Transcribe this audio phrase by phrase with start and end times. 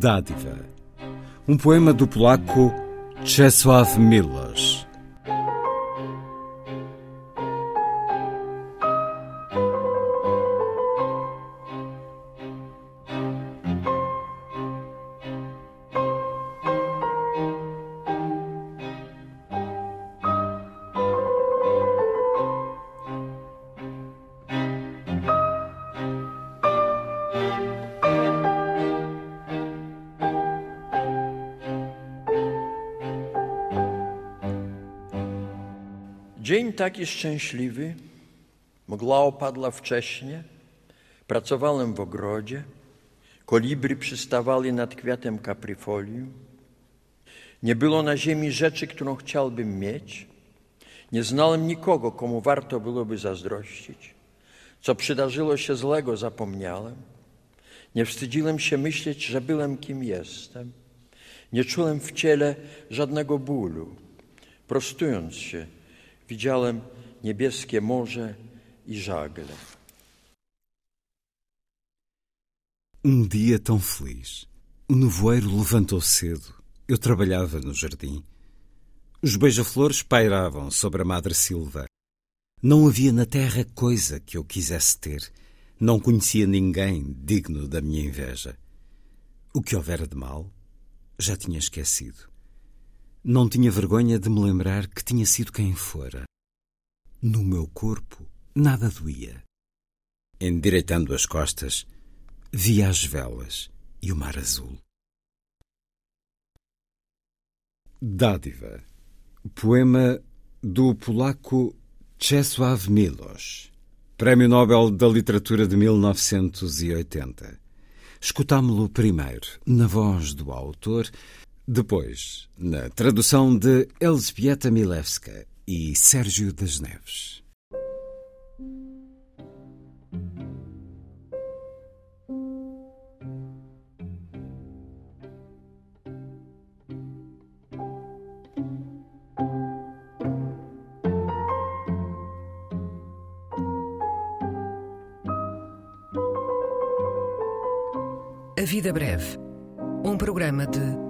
[0.00, 0.56] Dádiva.
[1.46, 2.72] Um poema do polaco
[3.22, 4.69] Czesław Milosz.
[36.50, 37.94] Dzień taki szczęśliwy.
[38.88, 40.42] Mgła opadła wcześnie.
[41.26, 42.62] Pracowałem w ogrodzie.
[43.46, 46.32] Kolibry przystawali nad kwiatem kapryfolium.
[47.62, 50.26] Nie było na ziemi rzeczy, którą chciałbym mieć.
[51.12, 54.14] Nie znałem nikogo, komu warto byłoby zazdrościć.
[54.80, 56.96] Co przydarzyło się złego, zapomniałem.
[57.94, 60.72] Nie wstydziłem się myśleć, że byłem kim jestem.
[61.52, 62.54] Nie czułem w ciele
[62.90, 63.96] żadnego bólu.
[64.68, 65.66] Prostując się,
[66.30, 66.80] widziałem
[67.24, 68.34] niebieskie morze
[68.88, 69.54] e żagle.
[73.04, 74.46] Um dia tão feliz.
[74.88, 76.54] O nevoeiro levantou cedo.
[76.88, 78.22] Eu trabalhava no jardim.
[79.22, 81.86] Os beija-flores pairavam sobre a Madre Silva.
[82.62, 85.32] Não havia na terra coisa que eu quisesse ter.
[85.80, 88.58] Não conhecia ninguém digno da minha inveja.
[89.54, 90.52] O que houvera de mal,
[91.18, 92.29] já tinha esquecido.
[93.22, 96.24] Não tinha vergonha de me lembrar que tinha sido quem fora.
[97.20, 99.44] No meu corpo nada doía.
[100.40, 101.86] Endireitando as costas,
[102.50, 103.70] via as velas
[104.00, 104.78] e o mar azul.
[108.00, 108.82] Dádiva.
[109.54, 110.18] Poema
[110.62, 111.76] do polaco
[112.18, 113.70] Czesław Milosz.
[114.16, 117.60] Prémio Nobel da Literatura de 1980.
[118.18, 121.10] Escutámo-lo primeiro na voz do autor,
[121.72, 127.44] depois na tradução de Elzbieta Milewska e Sérgio das Neves.
[148.58, 149.38] A Vida Breve.
[150.04, 151.09] Um programa de